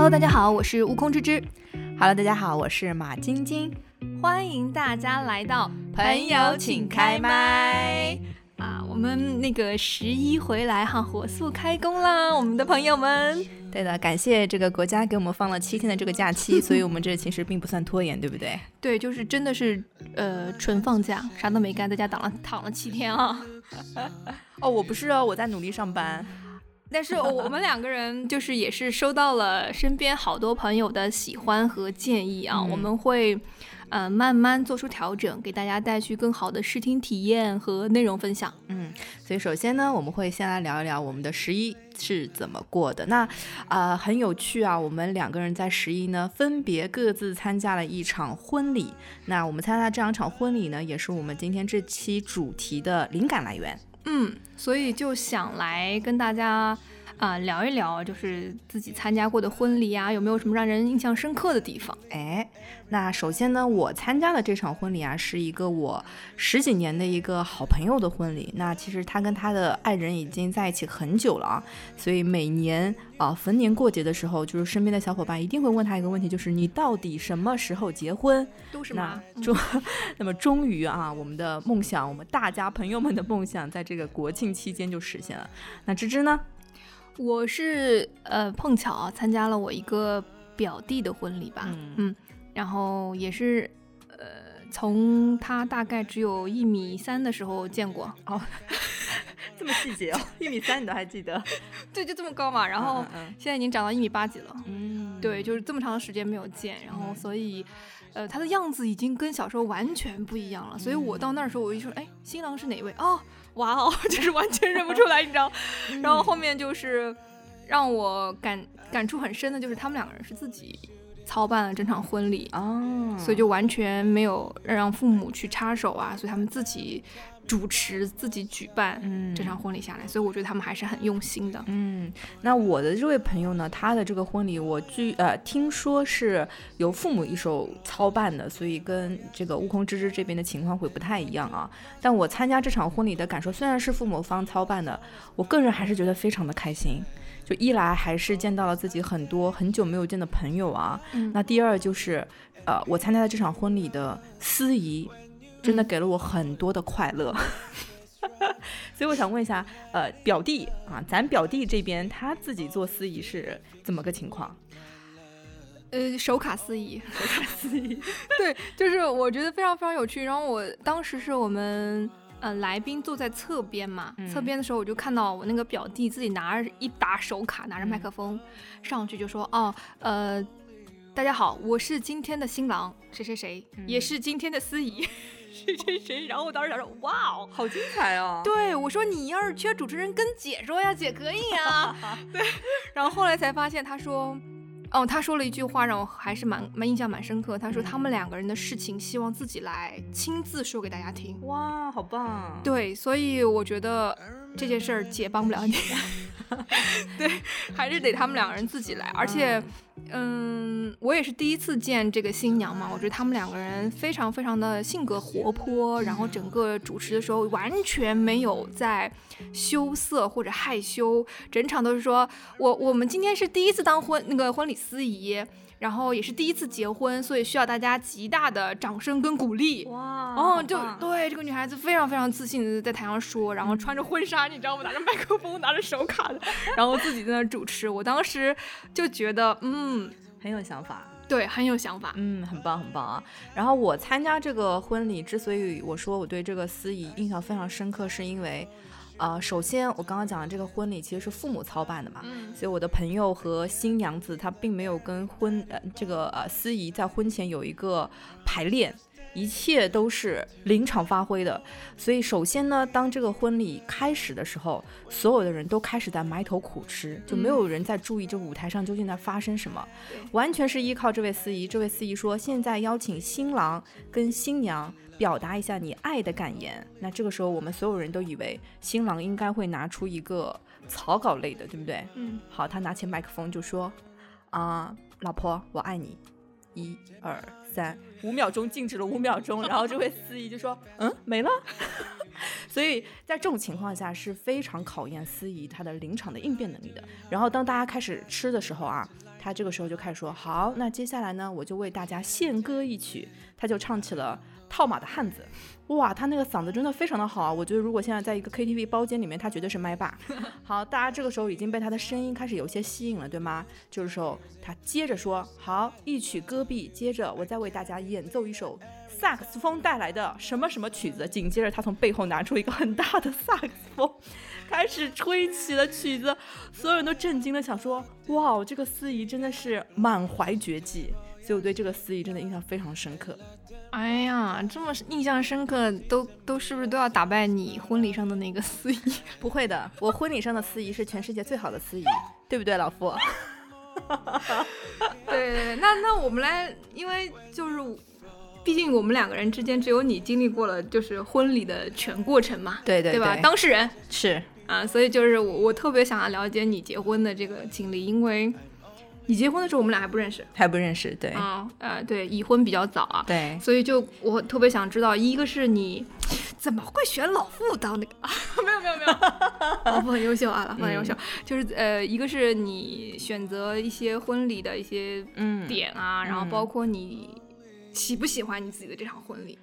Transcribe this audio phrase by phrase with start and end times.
[0.00, 1.44] Hello，大家好，我是悟空之之。
[1.98, 3.70] Hello，大家好，我是马晶晶。
[4.22, 8.18] 欢迎大家来到朋友请开麦
[8.56, 8.82] 啊！
[8.88, 13.44] 我们那个十一回来哈，火速开工啦，我们的朋友们。
[13.70, 18.58] 对的，感谢这个国家给我们放了七天的这个假期， 所以我们这其实并不算拖延，对不对？
[18.80, 19.84] 对，就是真的是
[20.16, 23.38] 呃纯放假，啥都没干，在家躺了躺了七天啊。
[24.62, 26.24] 哦，我不是哦，我在努力上班。
[26.92, 33.38] 但是我们两个人就是也是收到了身边好多朋友的喜欢和建议啊，嗯我们会
[33.88, 38.52] 呃慢慢做出调整，给大家带去更好的视听体验和内容分享。
[38.68, 38.92] 嗯，
[39.24, 43.06] 所以首先呢，我们会先来聊一聊我们的十一是怎么过的。
[43.06, 43.22] 那
[43.68, 48.92] 啊、呃很有趣啊，我们两个人在十一呢，分别各自参加了一场婚礼。
[49.26, 53.78] 那我们参加这两场婚礼呢，也是我们今天这期主题的灵感来源。
[54.04, 56.76] 嗯，所以就想来跟大家
[57.20, 61.96] 啊、聊一聊，就是自己参加过的婚礼啊，有没有什么让人印象深刻的地方？
[62.08, 62.48] 哎，
[62.88, 66.02] 那首先呢，我参加的这场婚礼啊，是一个我
[66.34, 68.50] 十几年的一个好朋友的婚礼。
[68.56, 71.62] 那其实他跟他的爱人已经在一起很久了啊，
[71.94, 78.48] 所以每年啊逢年过节的时候，就是身边的小伙伴一定会问他一个问题，就是你到底什么时候结婚？
[78.72, 79.22] 都是那吗？
[79.42, 79.54] 终，
[80.16, 85.50] 那么终于啊，我们的梦想，我们大家朋友们的梦想，在这个国庆期间就实现了。
[85.84, 86.40] 那芝芝呢？
[87.16, 90.22] 我是呃碰巧啊参加了我一个
[90.56, 92.14] 表弟的婚礼吧，嗯。
[92.52, 93.70] 然后也是
[94.18, 94.26] 呃
[94.72, 98.12] 从他大概只有一米三的时候见过。
[98.26, 98.40] 哦，
[99.58, 101.42] 这么细节哦， 一米三你都还记得？
[101.92, 107.64] 对，就这么高嘛，然后嗯现在已经长到一米八几了，嗯，对，就是这么长时间没有见，然后所以。
[108.12, 112.92] 呃，他的样子已经跟小时候完全不一样了，所以我到那儿的时候，我就说，哎，新郎是哪位？
[112.98, 113.20] 哦，
[113.60, 115.50] 哇哦， 就是完全认不出来，你知道。
[116.02, 117.14] 然后后面就是
[117.66, 120.78] 让我感感触很深的，就是他们两个人是自己
[121.24, 127.02] 操办了整场婚礼，啊，所以就完全没有让父母去插手啊，所以他们自己
[127.50, 131.60] 主持、自己举办嗯这场婚礼下来，所以我觉得他们还是很用心的。
[131.66, 132.12] 嗯，
[132.42, 136.46] 那我的这位朋友呢，他的这个婚礼，我据呃听说是
[136.76, 141.68] 由父母一手操办的，所以跟这个悟空之之这边的情况会不太一样啊。
[142.00, 145.00] 但我参加这场婚礼的感受，虽然是父母方操办的，
[145.34, 147.02] 我个人还是觉得非常的开心。
[147.44, 152.24] 就一来还是见到了自己很多很久没有见的朋友啊，嗯那第二就是，
[152.64, 155.10] 呃，我参加的这场婚礼的司仪，
[155.62, 157.34] 真的给了我很多的快乐。
[158.94, 164.54] 所以我想问一下，呃，表弟啊，咱表弟这边他自己做司仪是怎么个情况？
[165.90, 167.98] 呃，手卡司仪，手卡司仪，
[168.38, 170.22] 对，就是我觉得非常非常有趣。
[170.22, 172.08] 然后我当时是我们
[172.40, 178.38] 呃来宾坐在侧边嘛，嗯侧边的时候我就看到我那个表弟自己拿着一沓手卡，拿着麦克风、
[178.82, 180.46] 上去就说，哦，呃，
[181.14, 185.04] 大家好，我是今天的新郎谁谁谁，也是今天的司仪
[185.52, 186.26] 谁谁谁。
[186.26, 187.48] 然后我当时想说，哇哦。
[187.52, 188.40] 好精彩哦！
[188.44, 191.96] 对，我说你要是缺主持人，跟姐说呀，姐可以啊。
[192.32, 192.42] 对，
[192.94, 194.36] 然后后来才发现，他说，
[194.92, 197.58] 哦，他说了一句话让我还是蛮蛮印象蛮深刻。
[197.58, 201.38] 他说他们两个人的事情，希望自己来亲自说给大家听。
[201.42, 202.60] 哇，好棒！
[202.62, 204.16] 对，所以我觉得
[204.56, 205.74] 这件事儿姐帮不了你，
[207.18, 207.30] 对，
[207.74, 209.06] 还是得他们两个人自己来。
[209.14, 209.62] 而且，
[210.10, 219.10] 嗯，我也是第一次见这个新娘嘛，我觉得他们两个人非常非常的性格活泼，然后整个主持的时候完全没有在
[219.52, 222.28] 羞涩或者害羞，整场都是说
[222.58, 225.44] 我我们今天是第一次当婚那个婚礼司仪。
[225.80, 229.86] 然后也是第一次结婚，所以需要大家极大的掌声跟鼓励。
[229.86, 234.82] 哇哦，就对这个女孩子非常非常自信的在台上说，然后穿着婚纱，你知道吗？
[234.82, 236.38] 拿着麦克风，拿着手卡的，
[236.76, 237.88] 然后自己在那主持。
[237.88, 238.54] 我当时
[238.92, 240.12] 就觉得，嗯，
[240.42, 241.02] 很有想法。
[241.26, 242.12] 对，很有想法。
[242.16, 243.22] 嗯，很棒，很棒啊！
[243.54, 248.68] 然后我参加这个婚礼，之所以我说我对这个司仪印象非常深刻，是因为，
[249.20, 258.08] 呃，首先我刚刚讲的这个婚礼其实是父母操办的嘛，嗯所以我的朋友和新娘子她并没有跟婚呃这个呃司仪在婚前有一个
[258.46, 258.94] 排练。
[259.32, 261.62] 一切都是临场发挥的，
[261.96, 271.68] 所以首先呢，当这个婚礼开始的时候，所有的人都开始在埋头苦吃，就没有人在注意这舞台上究竟在发生什么，对完全是依靠这位司仪。
[271.68, 282.04] 这位司仪说：“现在邀请新郎跟新娘表达一下你爱的感言。”那这个时候，我们所有人都以为新郎应该会拿出一个草稿类的，对不对？
[282.14, 283.92] 嗯，好，他拿起麦克风就说
[284.50, 286.18] ：“啊、老婆，我爱你。”
[286.74, 287.42] 一二
[287.74, 291.50] 三，五秒钟静止了五秒钟，然后这位司仪就说：“嗯，没了。
[292.68, 297.02] ”所以在这种情况下是非常考验司仪他的临场的应变能力的。
[297.28, 299.06] 然后当大家开始吃的时候啊，
[299.38, 304.40] 他这个时候就开始说：“好，那接下来呢，我就为大家献歌一曲。”他就唱起了
[304.70, 305.42] 《套马的汉子》。
[305.96, 307.52] 哇，他那个嗓子真的非常的好啊！
[307.52, 310.16] 我觉得如果现在在一个 KTV 包间里面，他绝对是麦霸。
[310.62, 313.66] 好，大家这个时候已经被他的声音开始有些吸引了，对吗？
[313.90, 318.78] 这个时候他接着说：“好，一曲歌毕，接着我再为大家演奏一首
[319.08, 324.08] 萨克斯风带来的什么什么曲子。”紧接着他从背后拿出一个很大的萨克斯风，
[324.68, 326.36] 开始吹起了曲子。
[326.72, 331.12] 所有人都震惊的想说：“哇，这个司仪真的是满怀绝技。”
[331.50, 333.36] 所以我对这个司仪真的印象非常深刻。
[333.90, 338.98] 哎呀，这么印象深刻，都都是不是都要打败你婚礼上的那个司仪？
[339.40, 342.04] 不会的，我婚礼上的司仪是全世界最好的司仪，
[342.48, 343.12] 对不对，老傅？
[345.26, 347.78] 对对对，那那我们来，因为就是，
[348.62, 353.36] 毕竟我们两个人之间只有你经历过了，就是婚礼的全过程嘛，对对对吧？
[353.42, 358.54] 当事人是啊，所以就是我我特别想要了解你结婚的这个经历，因为。
[359.26, 366.04] 你结婚的时候，我们俩还不认识，还不认识，对，嗯，呃，对，已婚比较早啊，对，所以就我特别想知道，一个是你
[366.58, 368.14] 怎么会选老傅当那个？
[368.64, 369.12] 没有没有没有，
[369.92, 371.14] 老傅很优秀啊，老傅很优秀，
[371.44, 375.24] 就是呃，一个是你选择一些婚礼的一些
[375.68, 377.40] 点啊，然后包括你
[377.92, 379.58] 喜不喜欢你自己的这场婚礼。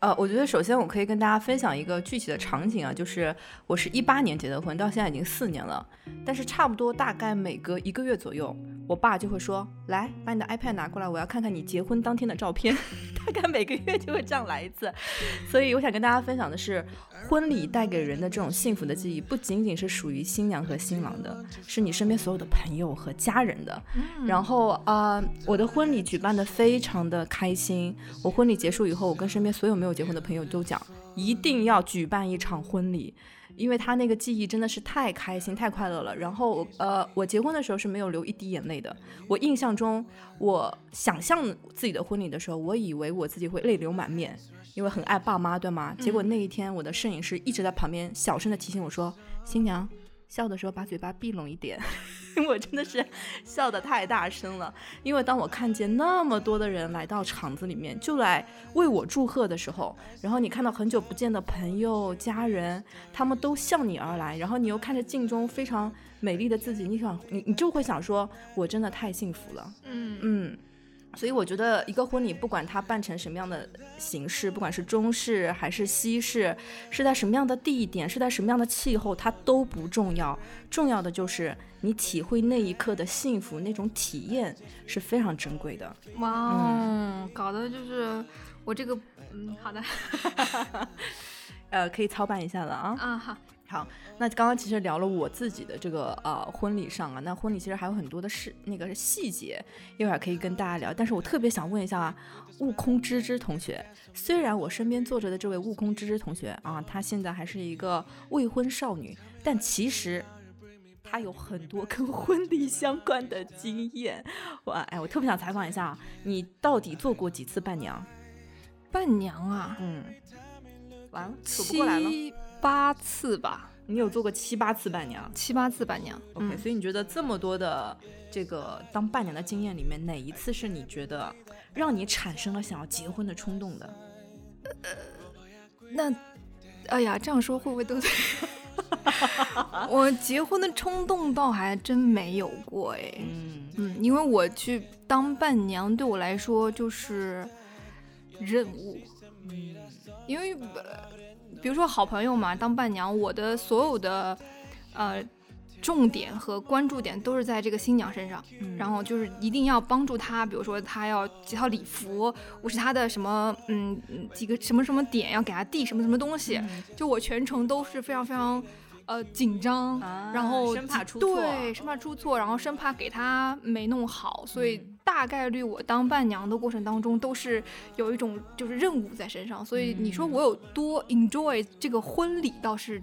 [0.00, 3.34] 呃，我觉得首先我可以跟大家分享一个具体的场景啊，就是
[3.66, 5.84] 我是一八年结的婚，到现在已经四年了，
[6.24, 8.56] 但是差不多大概每隔一个月左右，
[8.88, 12.74] 我爸就会说，来把你的 iPad 拿过来，我要看看你结婚当天的照片，
[13.24, 14.92] 大概每个月就会这样来一次，
[15.50, 16.84] 所以我想跟大家分享的是。
[17.28, 23.82] 婚礼带给人的这种幸福的记忆，不仅仅是属于新娘和新郎的，是你身边所有的朋友和家人的。
[24.24, 27.94] 然后啊，我的婚礼举办的非常的开心。
[28.22, 30.80] 我婚礼结束以后，我跟身边所有没有结婚的朋友都讲，
[31.16, 33.12] 一定要举办一场婚礼。
[33.58, 36.16] 因为他那个记忆真的是太开心、太快乐了。
[36.16, 38.96] 然后，呃，我结婚的时候是没有流一滴眼泪的。
[39.26, 40.04] 我印象中，
[40.38, 41.44] 我想象
[41.74, 44.38] 自己的婚礼的时候，我以为我自己会泪流满面，
[44.74, 45.94] 因为很爱爸妈，对吗？
[45.98, 49.12] 结果那一天，我的摄影师一直在旁边小声的提醒我说
[49.44, 49.86] ：“新娘。”
[50.28, 51.80] 笑的时候把嘴巴闭拢一点，
[52.46, 53.04] 我真的是
[53.44, 54.72] 笑得太大声了。
[55.02, 62.82] 因为当我看见那么多的人来到场子里面，就来为我祝贺的时候，然后你看到很久不见的朋友、家人，
[63.12, 65.90] 他们都向你而来，然后你又看着镜中非常
[66.20, 69.72] 美丽的自己，你想，你你就会想说，我真的太幸福了。
[69.84, 70.58] 嗯嗯。
[71.14, 76.56] 所以我觉得一个婚礼，不管它办成什么样的形式，不管是中式还是西式，
[76.90, 80.38] 是在什么样的地点，是在什么样的气候，它都不重要。
[80.70, 84.54] 重要的就是你体会那一刻的幸福，那种体验
[84.86, 85.96] 是非常珍贵的。
[86.18, 88.24] 哇，搞的就是
[88.64, 88.96] 我这个，
[89.32, 89.82] 嗯，好的，
[91.70, 92.96] 呃，可以操办一下了啊。
[93.00, 93.36] 啊，好。
[93.70, 93.86] 好，
[94.16, 99.62] 那刚刚其实聊了我自己的这个呃婚礼上啊，那婚礼其实还有很多的事，那个细节
[99.98, 100.92] 一会儿可以跟大家聊。
[100.94, 102.16] 但是我特别想问一下啊，
[102.60, 103.84] 悟空芝芝同学，
[104.14, 110.24] 虽然我身边坐着的这位悟空芝芝同学啊，她现在还是一个未婚少女，但其实
[111.04, 114.24] 她有很多跟婚礼相关的经验。
[114.64, 118.02] 我哎，我特别想采访一下，你到底做过几次伴娘？
[118.90, 120.02] 伴娘啊，嗯，
[121.10, 122.08] 完了，数不过来了。
[122.60, 126.20] 八次吧，你有做过七八次伴娘，七八次伴娘。
[126.34, 127.96] OK，所以你觉得这么多的
[128.30, 131.34] 这个当伴娘的经验里面，哪一次是你觉得
[131.72, 133.94] 让你产生了想要结婚的冲动的？
[134.82, 134.90] 呃，
[135.90, 136.14] 那，
[136.88, 138.10] 哎呀，这样说会不会得罪？
[139.88, 143.14] 我结婚的冲动倒还真没有过哎。
[143.18, 147.48] 嗯嗯，因为我去当伴娘对我来说就是
[148.38, 148.98] 任务。
[149.50, 149.76] 嗯，
[150.26, 150.56] 因为。
[151.60, 154.36] 比如说好朋友嘛，当伴娘，我的所有的
[154.94, 155.22] 呃
[155.80, 158.42] 重点和关注点都是在这个新娘身上，
[158.76, 164.00] 然后就是一定要帮助她，比如说她要几套礼服，我是她的什么嗯
[164.34, 166.60] 几个什么什么点要给她递什么什么东西，
[166.96, 168.62] 就我全程都是非常非常
[169.08, 169.98] 呃紧张，
[170.32, 174.80] 然后生怕出错，对，生怕出错，然后生怕给他没弄好，所以。
[175.08, 177.64] 大概率我当伴娘的过程当中都是
[177.96, 183.02] 有一种就是任务在身上，所以你说我有多 enjoy 这个婚礼倒是，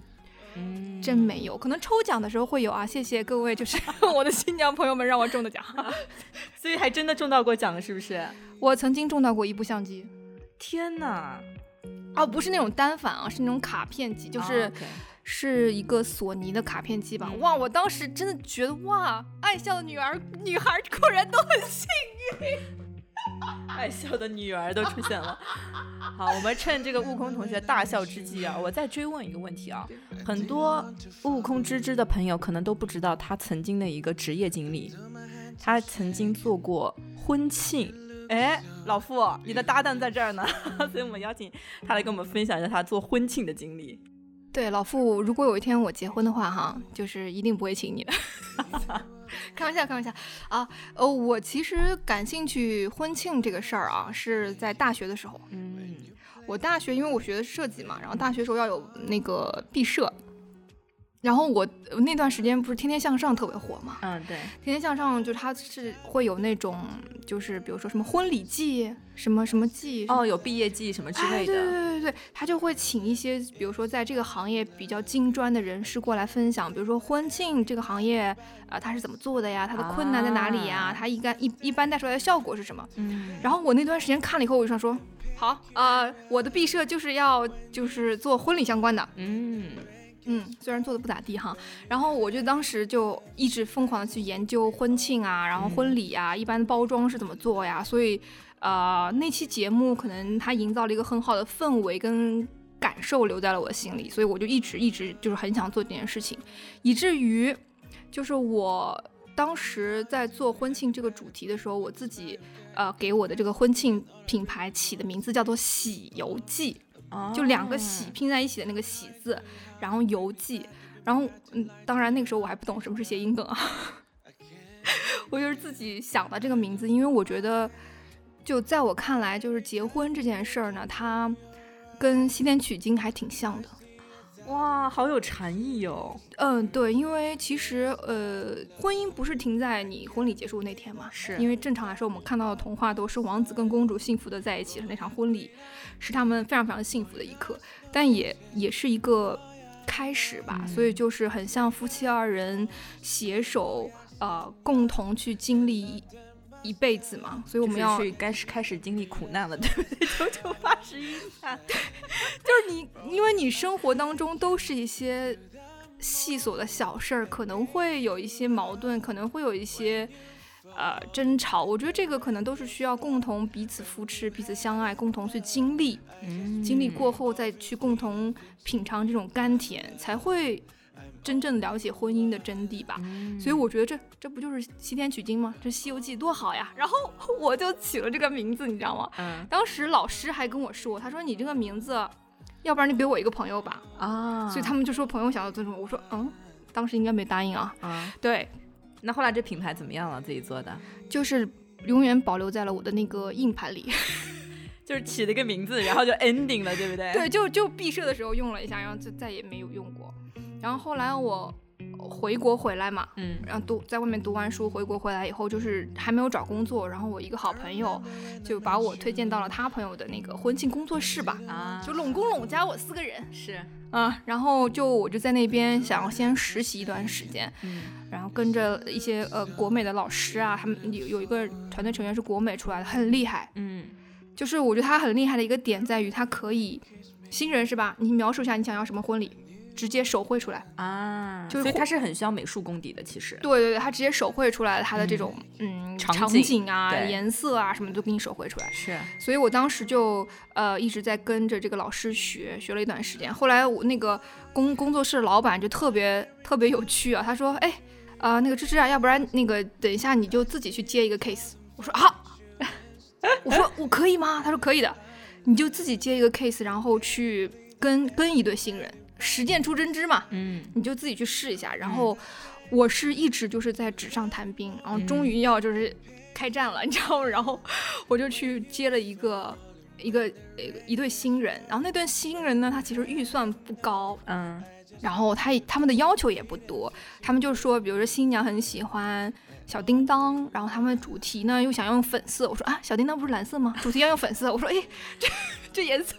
[1.02, 1.58] 真没有。
[1.58, 3.76] 可能抽奖的时候会有啊，谢谢各位，就是
[4.14, 5.62] 我的新娘朋友们让我中的奖，
[6.56, 8.24] 所以还真的中到过奖是不是？
[8.60, 10.06] 我曾经中到过一部相机，
[10.60, 11.40] 天哪！
[12.14, 14.72] 哦，不是那种单反啊，是那种卡片机，就是。
[15.28, 17.32] 是一个索尼的卡片机吧？
[17.40, 21.84] 哇，我当时真的觉得哇，爱笑的女儿女孩果然都很幸
[22.40, 22.58] 运，
[23.66, 25.36] 爱笑的女儿都出现了。
[26.16, 29.84] 好，我们趁这个悟空同学大笑之际啊，我再追问一个问题啊，
[30.24, 34.94] 很多悟空之之的朋友可能都不知道他曾经的一个职业经历。
[35.58, 37.92] 他曾经做过婚庆。
[38.28, 40.46] 哎，老傅，你的搭档在这儿呢，
[40.92, 41.50] 所以我们邀请
[41.84, 44.00] 他来跟我们分享一下他做婚庆的经历。
[44.56, 48.12] 对，老傅，如果有一天我结婚的话，哈，就是一定不会请你的。
[49.54, 50.10] 开玩笑，开玩笑
[50.48, 50.66] 啊！
[50.94, 55.38] 呃，我其实感兴趣婚庆这个事儿啊，是在大学的时候。
[55.50, 55.94] 嗯，
[56.46, 60.10] 我大学因为我学的是设计嘛，然后大学时候要有那个毕设。
[61.26, 61.66] 然后我
[62.04, 63.96] 那段时间不是《天天向上》特别火嘛？
[64.02, 66.78] 嗯，对，《天天向上》就它是会有那种，
[67.26, 71.46] 就是比如说什么婚礼季，什么什么季，哦，有毕业季什么之类的。
[71.46, 78.34] 对对对对，他就会请一些，比如说在这个行业比较精专的人士过来分享，比如说婚庆这个行业
[78.68, 79.66] 啊，他是怎么做的呀？
[79.66, 80.94] 他的困难在哪里呀？
[80.96, 82.88] 他一般一一般带出来的效果是什么？
[82.94, 83.30] 嗯。
[83.42, 84.96] 然后我那段时间看了以后，我就想说，
[85.34, 89.08] 好啊，我的毕设就是要就是做婚礼相关的。
[89.16, 89.64] 嗯。
[90.28, 91.56] 嗯，虽然做的不咋地哈，
[91.88, 98.20] 然后我就当时就一直疯狂的去研究婚庆啊，然后婚礼啊，一般包装是怎么做呀，所以，
[98.58, 102.46] 呃，那期节目可能它营造了一个很好的氛围跟
[102.80, 106.36] 感受留在了我心里，所以我就一直一直就是很想做这件事情，
[106.82, 107.56] 以至于
[108.10, 109.00] 就是我
[109.36, 112.38] 当时在做婚庆这个主题的时候，我自己
[112.74, 116.76] 呃给我的这个婚庆品牌起的名字叫做喜游记。
[117.34, 119.40] 就两个喜拼在一起的那个喜字，
[119.80, 120.66] 然后邮寄，
[121.04, 123.58] 然后嗯，当然那个时候我还不懂什么是谐音梗啊，
[125.30, 127.70] 我就是自己想的这个名字，因为我觉得，
[128.44, 131.34] 就在我看来，就是结婚这件事儿呢，它
[131.98, 133.68] 跟西天取经还挺像的。
[134.46, 136.16] 哇，好有禅意哦！
[136.36, 145.50] 嗯，对，因为其实呃，婚姻不是停在你婚礼结束那天嘛，是因为正常来说，我们看到的童话都是王子跟公主幸福的在一起的那场婚礼，
[145.98, 147.58] 是他们非常非常幸福的一刻，
[147.92, 149.38] 但也也是一个
[149.86, 152.68] 开始吧，所以就是很像夫妻二人
[153.02, 156.02] 携手呃，共同去经历。
[156.62, 160.08] 一辈子嘛，所以我们要开始开始经历苦难了，对不对？
[160.18, 165.38] 九九八十一难， 就是你，因为你生活当中都是一些
[166.00, 170.08] 细琐的小事儿，可能会有一些矛盾，可能会有一些
[170.74, 171.62] 呃争吵。
[171.62, 176.00] 我觉得这个可能都是需要共同彼此扶持、彼此相爱，共同去经历，
[176.64, 180.62] 经历过后再去共同品尝这种甘甜，才会。
[181.22, 183.00] 真正了解婚姻的真谛吧，
[183.40, 185.52] 所以我觉得这这不就是西天取经吗？
[185.60, 186.72] 这《西游记》多好呀！
[186.76, 186.96] 然后
[187.40, 189.10] 我就起了这个名字，你知道吗？
[189.18, 189.44] 嗯。
[189.50, 192.08] 当时老师还跟我说，他说你这个名字，
[192.62, 193.82] 要不然你给我一个朋友吧。
[193.98, 194.48] 啊。
[194.48, 196.32] 所以他们就说朋友想要尊重我，我说嗯，
[196.72, 197.74] 当时应该没答应啊。
[197.80, 198.12] 啊。
[198.20, 198.48] 对。
[199.06, 200.20] 那后来这品牌怎么样了？
[200.20, 200.76] 自己做的？
[201.08, 201.48] 就是
[201.86, 203.86] 永远保留在了我的那个硬盘里，
[204.84, 207.12] 就是起了一个名字，然后就 ending 了，对不对？
[207.12, 210.12] 对，就就毕设的时候用了一下，然后就再也没有用过。
[210.60, 211.54] 然后后来我
[211.98, 218.02] 回国回来嘛，嗯，然后读在外面读完书，回国回来以后就是还没有找工作，然后我一个好朋友
[218.44, 223.60] 就把我推荐到了他朋友的那个婚庆工作室吧，啊，就拢工拢加我四个人是
[223.96, 233.86] 啊，然后就我就在那边想要先实习一段时间，嗯，然后跟着一些呃国美的老师啊，他们有有一个团队成员是国美出来的，很厉害，嗯，
[234.34, 236.78] 就是我觉得他很厉害的一个点在于他可以
[237.30, 237.96] 新人是吧？
[237.98, 239.30] 你描述一下你想要什么婚礼。
[239.76, 243.02] 直接手绘出来啊，就是它是很需要美术功底的。
[243.02, 248.68] 其实，对对对，它直接手绘出来它的这种嗯场景啊、颜色啊什么都给你手绘出来。
[248.72, 253.32] 是，所以我当时就呃一直在跟着这个老师学，学了一段时间。
[253.32, 254.20] 后来我那个
[254.52, 257.72] 工工作室老板就特别特别有趣啊，他说：“哎，
[258.18, 262.22] 呃，那个芝芝啊，要不然那个等一下你就自己去接一个 case。”我说：“啊。
[263.44, 264.96] ”我说：“我可以吗？”他说：“可以的，
[265.44, 271.74] 你就自己接一个 case，然后去跟跟一对新人。”实践出真知嘛，嗯，你就自己去试一下。
[271.74, 272.16] 然后
[272.70, 275.94] 我是一直就是在纸上谈兵，然后终于要就是
[276.34, 277.26] 开战了， 你知道吗？
[277.26, 277.60] 然后
[278.08, 279.56] 我就去接了一个
[279.98, 280.30] 一个
[280.86, 284.62] 一对新人，然后那对新人呢，他其实预算不高，嗯，
[285.00, 286.92] 然后他他们的要求也不多，
[287.22, 289.32] 他们就说，比如说新娘很喜欢
[289.66, 293.74] 小叮当，然后他们主题呢又想用粉色，我说啊，小叮当不是蓝色吗？
[293.82, 294.74] 主题要用粉色，我说哎
[295.18, 295.28] 这。
[295.72, 296.14] 这颜色，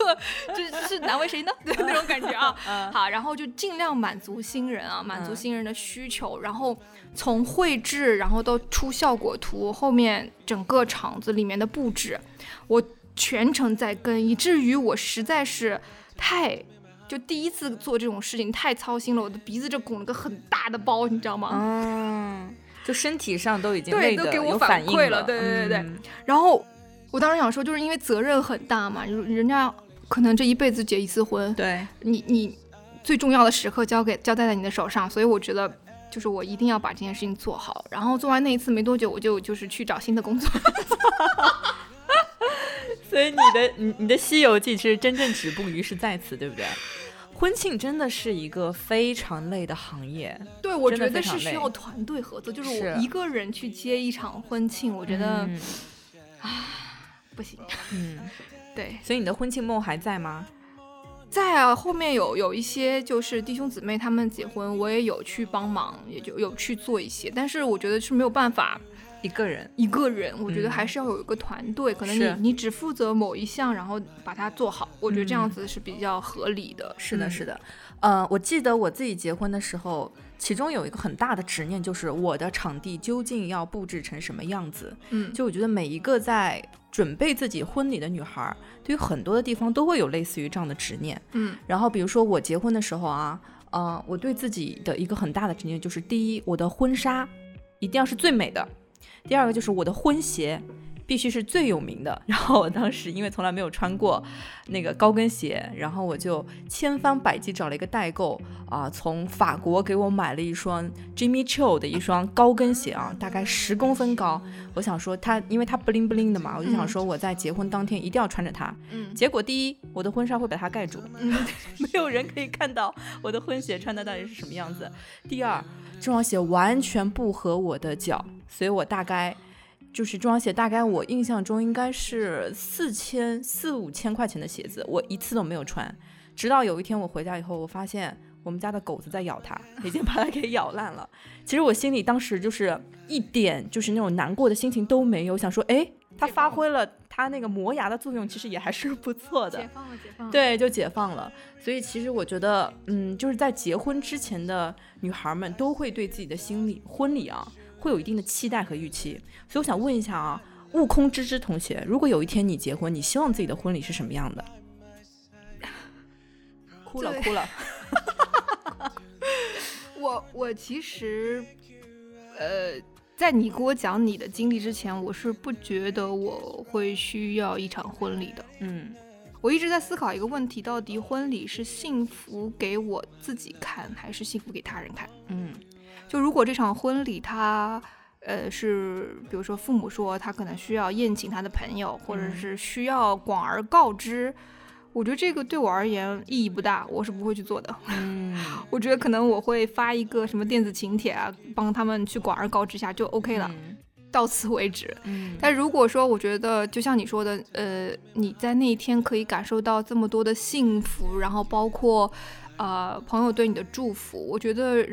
[0.56, 1.52] 这是难为谁呢？
[1.66, 2.56] 对那种感觉啊。
[2.94, 6.40] 好，然后就尽量满足新人啊，满足新人的需求。
[6.40, 6.78] 然后
[7.16, 12.20] 从绘制，然后到出效果图，后面整个场子里面的布置，
[12.68, 12.80] 我
[13.16, 15.82] 全程在跟，以至于我实在是
[16.16, 16.64] 太
[17.08, 21.50] 就第一次做这种事情太操心了，我的鼻子这拱了个很大的包，你知道吗？
[21.54, 22.56] 嗯，
[22.88, 25.86] 就身体上都已经对都给我反馈了，对对对对。
[26.26, 26.66] 然后。
[27.10, 29.74] 我当时想说，就是因为责任很大嘛，就是人家
[30.10, 32.58] 可能这一辈子结一次婚，对你你
[33.02, 35.74] 最重要的时刻交给交代在你的手上，所以我觉得
[36.12, 37.86] 就是我一定要把这件事情做好。
[37.90, 40.52] 然后做完那一次没多久，我就就是去找新的工作。
[43.10, 46.66] 所以你的你你的《西游记》其实真正止步于是在此，对不对？
[47.38, 50.40] 婚庆真的是一个非常累的行业。
[50.62, 55.48] 对，我觉得是需要团队合作，就是我一个人去接一场婚庆，我觉得
[56.42, 56.66] 啊
[57.36, 57.60] 不行。
[57.92, 58.18] 嗯，
[58.76, 58.98] 对。
[59.04, 60.48] 所以你的婚庆梦还在吗？
[61.30, 68.82] 在啊，后面有有一些就是弟兄姊妹他们结婚，我也有去帮忙，也就有去做一些，但是我觉得是没有办法。
[69.22, 71.94] 一个人，一个人，我觉得还是要有一个团队。
[71.94, 76.96] 可能你你只负责某一项，然后把它做好，我觉得这样子是比较合理的。
[76.98, 77.60] 是的，是的。
[78.00, 84.96] 呃，我记得我自己结婚的时候，其中有一个很大的执念，就是我的场地究竟要布置成什么样子。
[85.10, 91.20] 嗯，就我觉得每一个在准备自己婚礼的女孩，对于很多的地方都会有类似于这样的执念。
[91.32, 93.40] 嗯，然后比如说我结婚的时候啊，
[93.72, 97.28] 呃，我对自己的一个很大的执念就是，第一，我的婚纱
[97.80, 98.68] 一定要是最美的。
[99.28, 100.62] 第二个就是我的婚鞋
[101.06, 102.20] 必须是最有名的。
[102.26, 104.22] 然后我当时因为从来没有穿过
[104.68, 114.42] 那个高跟鞋，然后我就千方百计找了一个代购啊，从法国给我买了一双 Jimmy Choo 的一双高跟鞋啊，大概十公分高。
[114.74, 118.76] 我想说它，因为它 bling bling 的嘛，我就想说我在结婚当天一定要穿着它。
[118.92, 119.16] 嗯。
[119.16, 121.00] 结果第一，我的婚纱会把它盖住，
[121.80, 124.92] 没有人可以看到我的婚鞋穿的到底是什么样子。
[125.30, 125.64] 第二，
[126.02, 128.26] 这双鞋完全不合我的脚。
[128.48, 129.36] 所以我大概
[129.94, 135.94] 就是这双鞋，大概我印象中应该是四千四五千块钱的鞋子，我一次都没有穿。
[136.36, 141.10] 直到有一天我回家以后，我发现我们家的狗子在咬它，已经把它给咬烂了。
[141.44, 149.58] 其实我心里当时就是一点就是那种难过的心情都没有，想说，哎，它发挥了它那个磨牙的作用，其实也还是不错的。
[149.60, 150.32] 解放了，解放了。
[150.32, 151.32] 对，就解放了。
[151.60, 157.52] 所以其实我觉得，嗯，就是在结婚之前的女孩们都会对自己的心理婚礼啊。
[157.80, 160.42] 会有一定的期待和预期，所以我想问一下啊，
[160.74, 164.44] 悟空芝芝同学，如果有一天你结婚，你希望自己的婚礼是什么样的？
[166.84, 167.48] 哭 了哭了。
[170.00, 171.44] 我我其实，
[172.38, 172.74] 呃，
[173.16, 178.46] 在你给我讲你的经历之前，我是不觉得我会需要一场婚礼的。
[178.60, 178.94] 嗯，
[179.42, 185.10] 我一直在思考一个问题：到底婚礼是幸福给我自己看，还是幸福给他人看？
[185.28, 185.54] 嗯。
[186.08, 187.82] 就如果这场婚礼，他，
[188.22, 194.34] 呃，是比如说父母说他可能需要宴请他的朋友，或者是需要广而告之，
[194.94, 197.76] 我觉得这个对我而言意义不大，我是不会去做的。
[197.90, 198.36] 嗯，
[198.72, 203.52] 我觉得可能我会发一个什么电子请帖啊，帮他们去广而告之下就 OK 了，
[204.10, 204.96] 到此为止。
[205.04, 212.12] 嗯，但如果说我觉得就像你说的，呃，你在那一天可以感受到这么多的幸福，然后包括，
[212.58, 214.88] 呃，朋友对你的祝福，我觉得。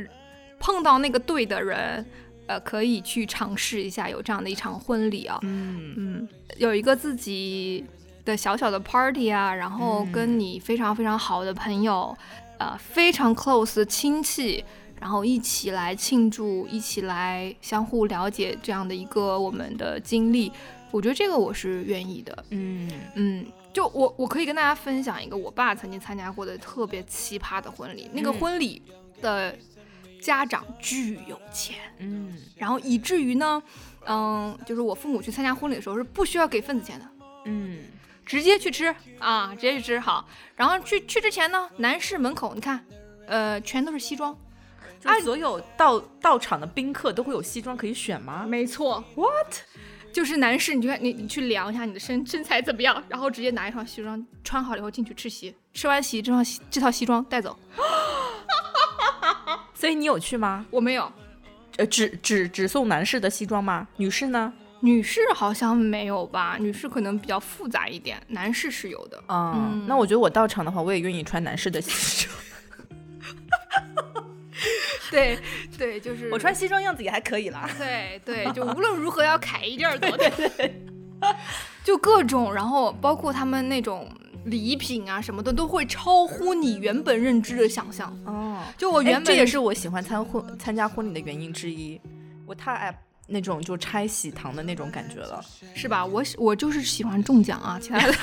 [0.65, 2.03] 碰到那个对的人，
[2.47, 5.93] 呃，可以去尝试一下有这样的一场婚礼啊，嗯。
[5.99, 7.85] 嗯，有一个自己
[8.25, 12.17] 的小小的 party 啊，然后跟你非常非常好的朋友，
[12.57, 14.65] 呃，非常 close 的亲戚，
[14.99, 20.51] 然后一起来庆祝，一起来相互了解这样的一个我们的经历，
[20.91, 22.91] 我觉得这个我是愿意的，嗯。
[23.17, 28.81] 嗯，就我我可以跟大家分享一个我爸曾经参加过的特别奇葩的婚礼，那个婚礼
[29.21, 29.55] 的。
[30.25, 33.63] 家长巨有钱，嗯，然后以至于呢，
[34.07, 37.07] 嗯，就是我父母去参加婚礼的时候是不需要给份子钱的，
[37.45, 37.85] 嗯，
[38.25, 38.87] 直接去吃。
[39.19, 40.27] 啊，直接去吃好。
[40.57, 42.83] 然后去去之前呢，男士门口你看，
[43.27, 44.35] 呃，全都是西装，
[45.03, 48.47] 啊，所有到到场的宾客都会有西装可以选吗？
[48.47, 49.57] 没错，what？
[50.11, 57.59] 就是男士，你看你你去量一下你的身 身材怎么样，然后直接拿一双西装穿好了以后进去吃席，吃完席这双这套西装带走。
[59.85, 60.65] 所以你有去吗？
[60.71, 61.13] 我没有，
[61.77, 63.87] 呃，只只只送男士的西装吗？
[63.99, 64.51] 女士呢？
[64.81, 69.23] 女士好像没有吧，女士可能比较复杂一点，男士是有的。
[69.29, 72.35] 嗯，那我觉得我到场的话，我也愿意穿男士的西装。
[75.13, 75.39] 对
[75.77, 77.69] 对，就是我穿西装样子也还可以啦。
[77.77, 80.11] 对对，就无论如何要凯一点儿， 对
[80.57, 80.83] 对，
[81.85, 84.11] 就各种，然后包括他们那种。
[84.45, 88.63] 礼品啊什么的都会超乎你原本认知的想象哦。
[88.77, 92.01] 就我原本这也是我喜欢参婚参加婚礼的原因之一。
[92.47, 95.43] 我太爱那种就拆喜糖的那种感觉了，
[95.75, 96.05] 是吧？
[96.05, 98.15] 我我就是喜欢中奖啊，其他的。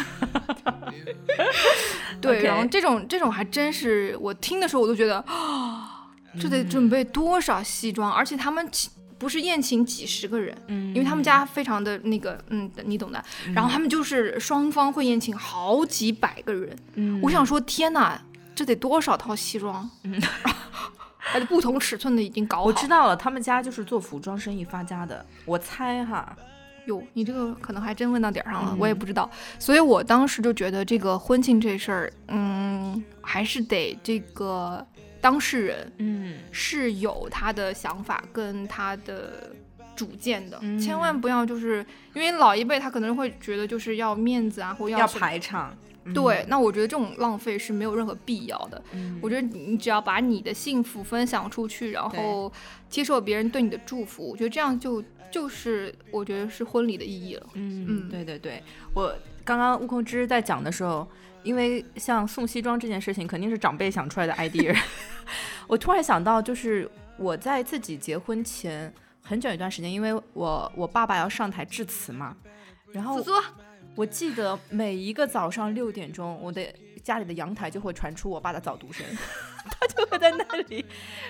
[2.21, 6.07] 对，然后这种这种还真是我听的时候我都觉得啊，
[6.39, 8.69] 这得准备多少西装，而且他们。
[9.21, 13.23] 不是宴请几十个人，嗯，因为他们家非常的那个，嗯，你懂的。
[13.53, 18.19] 然后他们就是双方会宴请好几百个人，嗯，我想说，天哪，
[18.55, 19.88] 这得多少套西装？
[20.05, 20.19] 嗯，
[21.47, 22.63] 不同尺寸的已经搞好。
[22.63, 26.36] 我知道了，他们家就是做服装生意发家的，我猜哈。
[26.88, 29.29] 哟，你这个可能还真问到点儿上了，我也不知道。
[29.60, 34.84] 所以我当时就觉得这个婚庆这事儿，嗯，还是得这个
[35.21, 39.53] 当事人，嗯，是有他的想法跟他的
[39.95, 45.77] 主见的，千万不要就是因为老一辈他可能会觉得就是要面子啊，或要排场。
[46.15, 48.81] 对，那我觉得这种浪费是没有任何必要的。
[49.21, 52.51] 我觉得你只要把你的幸福分享出去，然后
[52.89, 57.47] 接受别人对你的祝福，我觉得这样就就是我觉得是婚礼的意义了。
[57.53, 58.63] 嗯嗯，对对对，
[58.95, 61.08] 我刚刚悟空之在讲的时候，
[61.43, 64.77] 因为像送西装这件事情肯定是长辈想出来的 idea，
[65.67, 72.36] 我突然想到，就是我在自己结婚前很久一段时间，因为我我爸爸要上台致辞嘛，
[72.91, 73.23] 然后。
[73.93, 76.65] 我记得每一个早上六点钟，我的
[77.04, 79.06] 家里的阳台就会传出我爸的早读声，
[79.69, 80.86] 他就会在那里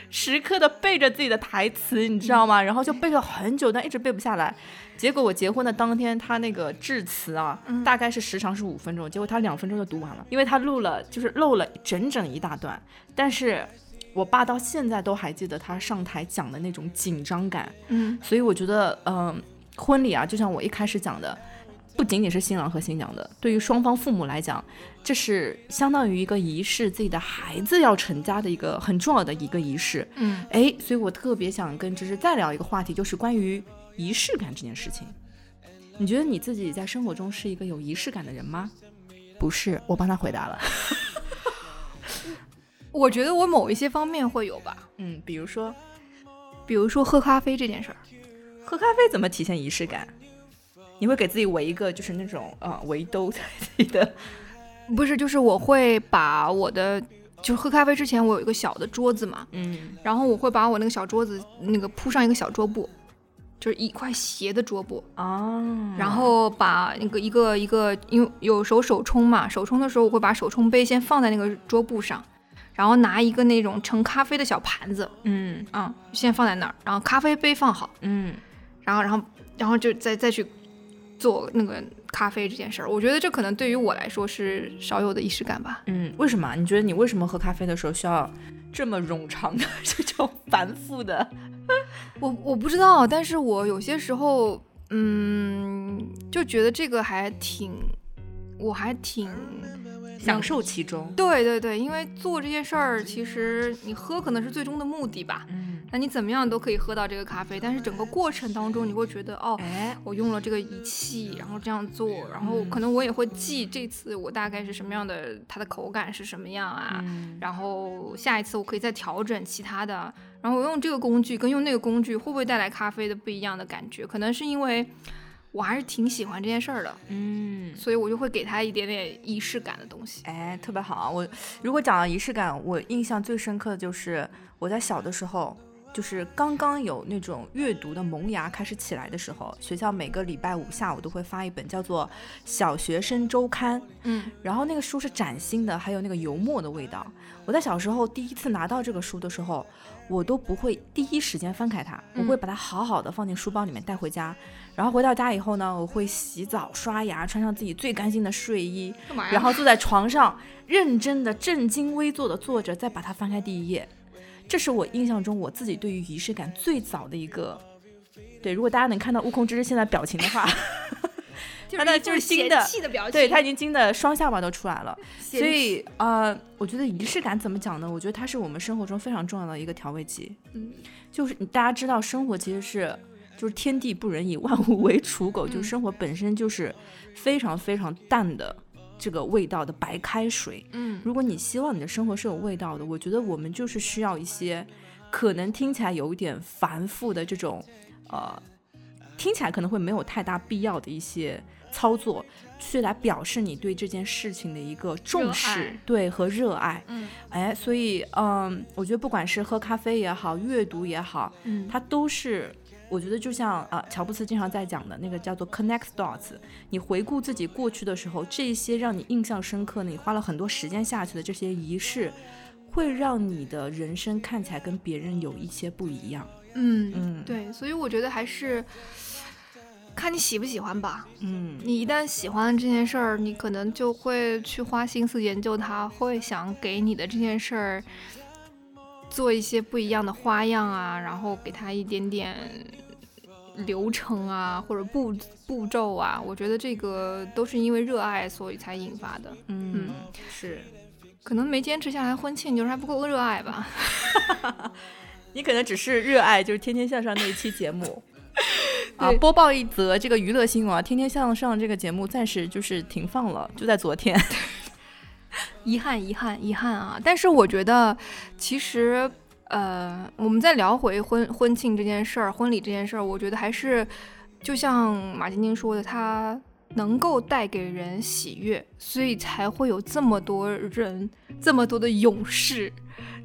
[0.10, 2.62] 时刻的背着自己的台词，你知道吗？
[2.62, 4.54] 然后就背了很久，但一直背不下来。
[4.98, 12.82] 结果我结婚的当天，他那个致辞啊，大概是时长是五分钟，结果他两分钟就读完了，因为他录了，就是漏了整整一大段。
[13.16, 13.66] 但是
[14.14, 19.42] 我爸到现在都还记得他上台讲的那种紧张感，嗯，所以我觉得，嗯，
[19.76, 21.38] 婚礼啊，就像我一开始讲的。
[22.02, 24.66] 不仅仅是新郎和新娘的，对于双方父母来讲，
[25.04, 30.08] 这是相当于一个仪式，自己的孩子要成家的一个很重要的一个仪式。
[30.16, 33.64] 嗯，哎，所以我特别想跟芝芝再聊一个话题，就是关于
[33.98, 35.08] 仪式感这件事情。
[36.00, 38.72] 你觉得你自己在生活中是一个有仪式感的人吗？
[39.38, 40.60] 不是，我帮他回答了。
[42.92, 44.90] 我觉得我某一些方面会有吧。
[44.98, 45.72] 嗯，比如说，
[46.66, 47.98] 比如说喝咖啡这件事儿，
[48.66, 50.12] 喝咖啡怎么体现仪式感？
[51.02, 54.14] 你会给自己围一个，就是那种呃围兜在自己的，
[54.96, 57.02] 不是，就是我会把我的，
[57.42, 62.88] 就是喝咖啡之前我有一个小的桌子嘛，嗯，然后我会把我那个小桌子那个铺上一个小桌布，
[63.60, 65.04] 就是一块斜的桌布。
[65.16, 65.60] 啊，
[65.98, 72.24] 然后把那个一个一个，因为有时候手冲嘛，手冲的时候我会把手冲杯先放在那个桌布上，
[72.76, 75.66] 然后拿一个那种盛咖啡的小盘子，嗯。
[75.74, 78.36] 嗯，先放在那儿，然后咖啡杯放好，嗯，
[78.84, 79.20] 然后然后
[79.58, 80.46] 然后就再再去。
[81.22, 85.84] 做那个咖啡这件事儿，我觉得这可能对于我来说是少有的仪式感吧。
[85.86, 86.56] 嗯，为什么？
[86.56, 88.28] 你觉得你为什么喝咖啡的时候需要
[88.74, 91.30] 这么冗长的这种繁复的？
[92.20, 97.72] 我我不知道，但是我有些时候，嗯，就觉得这个还挺，
[98.58, 99.30] 我还挺
[100.26, 101.12] 享受其中。
[101.16, 105.46] 对对对，因为做这些事儿，其实你喝可能是最终的目的吧。
[105.50, 105.80] 嗯。
[105.94, 117.04] 那你怎么样都可以喝到这个咖啡，但是整个过程当中你会觉得，哦，哎，我用了这个仪器，然后这样做，然后可能我也会记这次我大概是什么样的，它的口感是什么样啊，
[117.42, 124.08] 然后下一次我可以再调整其他的，然后我用这个工具跟用那个工具会不会带来咖啡的不一样的感觉？
[124.08, 124.90] 可能是因为
[125.52, 130.24] 我还是挺喜欢这件事儿的，嗯，所以我就会给他一点点仪式感的东西。
[130.26, 131.12] 哎，特别好。
[131.12, 131.28] 我
[131.62, 135.58] 如果讲到仪式感，我印象最深刻的就是我在小的时候。
[135.94, 142.06] 就是刚刚有那种阅读的萌芽开始起来的时候，学校每个礼拜五下午都会发一本叫做
[142.46, 147.06] 《小学生周刊》，嗯，然后那个书是崭新的，还有那个油墨的味道。
[147.44, 149.66] 我在小时候第一次拿到这个书的时候，
[150.12, 154.36] 我都不会第一时间翻开它，我会把它好好的放进书包里面带回家。
[154.76, 158.94] 然后回到家以后呢，我会洗澡、刷牙，穿上自己最干净的睡衣，
[159.32, 163.88] 然后坐在床上，认真的、正襟危坐的坐着，再把它翻开第一页。
[164.50, 167.60] 这是我印象中我自己对于仪式感最早的一个，
[168.44, 170.46] 对，如果大家能看到悟空之之现在表情的话，
[171.78, 172.66] 他的就是新的，
[173.12, 174.98] 对他已经惊的双下巴都出来了。
[175.20, 177.90] 所以啊，我觉得仪式感怎么讲呢？
[177.90, 180.36] 我觉得它是我们生活中非常重要的一个调味剂。
[180.54, 180.72] 嗯，
[181.12, 182.98] 就是大家知道，生活其实是
[183.38, 186.74] 就是天地不仁，以万物为刍狗，就是生活本身就是
[187.16, 188.56] 非常非常淡的。
[189.04, 194.64] 这个味道的白开水，嗯，如果你希望你的生活是有味道的，我觉得我们就是需要一些，
[195.10, 197.66] 可能听起来有一点繁复的这种，
[198.10, 198.40] 呃，
[199.18, 202.26] 听起来可能会没有太大必要的一些操作，
[202.60, 212.54] 去来表示你对这件事情的一个重视，对和热爱，嗯，哎，所以，嗯，我觉得不管是喝咖啡也好，阅读也好，嗯，它都是。
[212.90, 216.34] 我觉得就像啊，乔布斯经常在讲的那个叫做 connect dots。
[216.70, 222.12] 你回顾自己过去的时候，这些让你印象深刻，你花了很多时间下去的这些仪式，
[222.70, 226.28] 会让你的人生看起来跟别人有一些不一样。
[226.56, 228.62] 嗯嗯，对，所以我觉得还是
[230.02, 231.08] 看你喜不喜欢吧。
[231.20, 237.84] 嗯，你一旦喜欢这件事儿，你可能就会去花心思研究它，会想给你的这件事儿。
[239.12, 242.34] 做一些不一样的花样啊，然后给它一点点
[243.58, 245.14] 流程啊，或者步
[245.46, 249.32] 步骤啊，我觉得这个都是因为热爱所以才引发的。
[249.48, 249.90] 嗯，
[250.30, 250.62] 是，
[251.24, 253.68] 可能没坚持下来婚庆，就是还不够热爱吧。
[255.34, 258.02] 你可能只是热爱，就是《天天向上》那一期节目。
[258.98, 264.20] 啊，播报一则这个娱乐新闻啊，《天天向上》这个节目暂时就是停放了，就在昨天。
[265.64, 267.00] 遗憾，遗憾，遗憾啊！
[267.04, 267.96] 但是我觉得，
[268.38, 269.10] 其实，
[269.46, 273.88] 呃，我们再聊回婚婚庆这件事儿，婚礼这件事儿，我觉得还是
[274.42, 276.40] 就像马晶晶说的，它
[276.76, 282.72] 能够带给人喜悦，所以才会有这么多人，这么多的勇士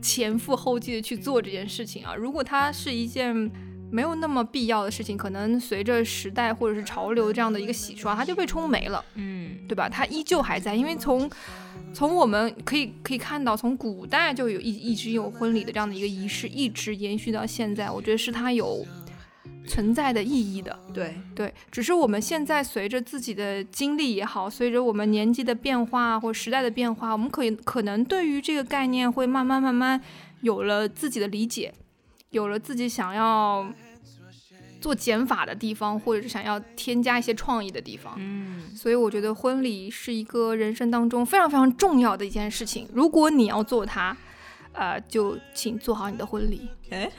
[0.00, 2.14] 前赴后继的去做这件事情啊！
[2.14, 3.50] 如果它是一件
[3.90, 9.88] 没有那么必要的事情，可能随着时代或者是潮流这样的一个洗刷，它就被冲没了，嗯，对吧？
[9.88, 11.30] 它依旧还在，因为从
[11.92, 18.84] 从我们可以可以看到，从古代就有一一直有婚礼的这样的一个仪式，一直延续到现在，我觉得是它有
[19.66, 20.78] 存在的意义的。
[20.92, 30.00] 对对，只是我们现在随着自己的经历也好，随着我们年纪的变化或时代的变化，我们可以可能对于这个概念会慢慢慢慢
[30.40, 31.72] 有了自己的理解。
[32.36, 33.66] 有了自己想要
[34.78, 42.86] 做减法的地方，或者是想要添加一些创意的地方，嗯，所以我觉得婚礼是一个人生当中非常非常重要的一件事情。
[42.92, 44.14] 如果你要做它，
[44.76, 46.68] 呃，就请做好你的婚礼。
[46.90, 47.10] 哎，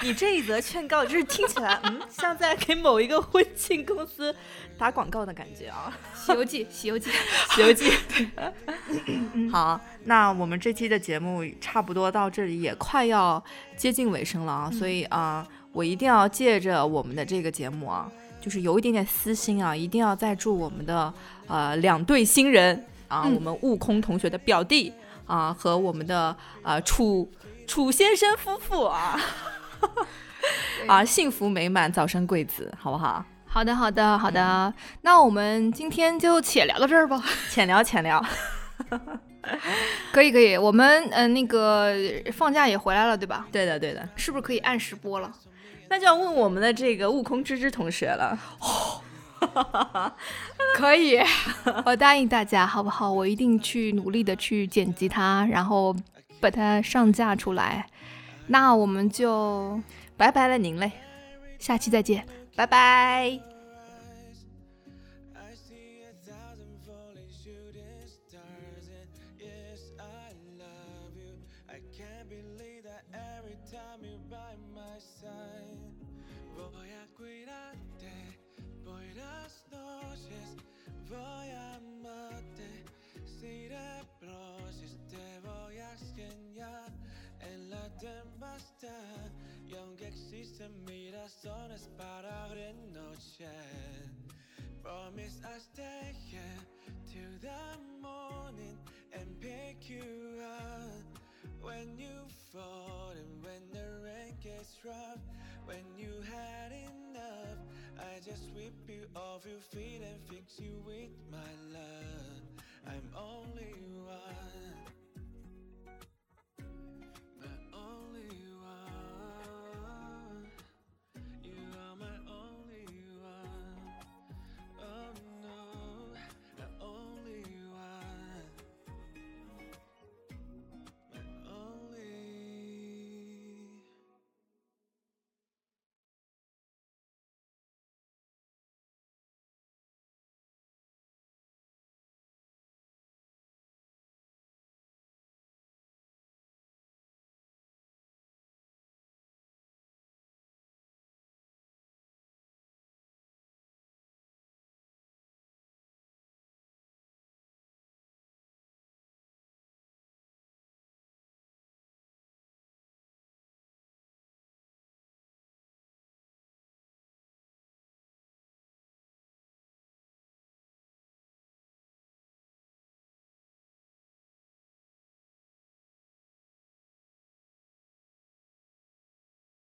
[0.00, 4.34] 你这一则劝告，就是听起来，嗯，像在给某一个婚庆公司
[4.78, 5.92] 打广告的感觉啊，
[6.26, 7.10] 《西游记 》《西游记》
[7.54, 7.90] 《西游记》。
[9.50, 13.42] 好，那我们这期的节目差不多到这里，也快要
[13.76, 21.12] 接近尾声了啊，所以啊，我一定要借着我们的这个节目啊，就是有一点点私心啊，一定要再祝我们的
[21.46, 24.92] 呃两对新人啊，我们悟空同学的表弟。
[25.26, 27.30] 啊，和我们的啊楚
[27.66, 29.20] 楚先生夫妇啊，
[30.86, 33.24] 啊幸福美满，早生贵子，好不好？
[33.46, 34.72] 好的，好的，好的。
[35.02, 38.22] 那我们今天就且聊到这儿吧，浅聊浅聊。
[40.12, 40.56] 可以，可以。
[40.56, 41.94] 我们嗯，那个
[42.32, 43.46] 放假也回来了，对吧？
[43.50, 44.06] 对的，对的。
[44.16, 45.32] 是不是可以按时播了？
[45.88, 48.36] 那就要问我们的这个悟空芝芝同学了。
[50.76, 51.18] 可以，
[51.84, 53.10] 我答应大家，好不好？
[53.12, 55.94] 我一定去努力的去剪辑它，然后
[56.40, 57.86] 把它上架出来。
[58.48, 59.80] 那我们就
[60.16, 60.92] 拜拜了您嘞，
[61.58, 63.55] 下期再见，拜拜。
[81.08, 82.84] voy a amarte
[83.24, 86.92] si reproches te voy a enseñar
[87.40, 89.30] en la tempestad.
[89.66, 92.46] Y aunque existen mil razones para
[92.92, 93.50] noche
[94.86, 96.40] promise I stay here
[97.10, 97.62] till the
[98.00, 98.78] morning
[99.12, 101.18] and pick you up
[101.60, 102.15] when you
[108.16, 111.36] I just sweep you off your feet and fix you with my
[111.70, 112.40] love.
[112.86, 113.74] I'm only
[114.06, 114.85] one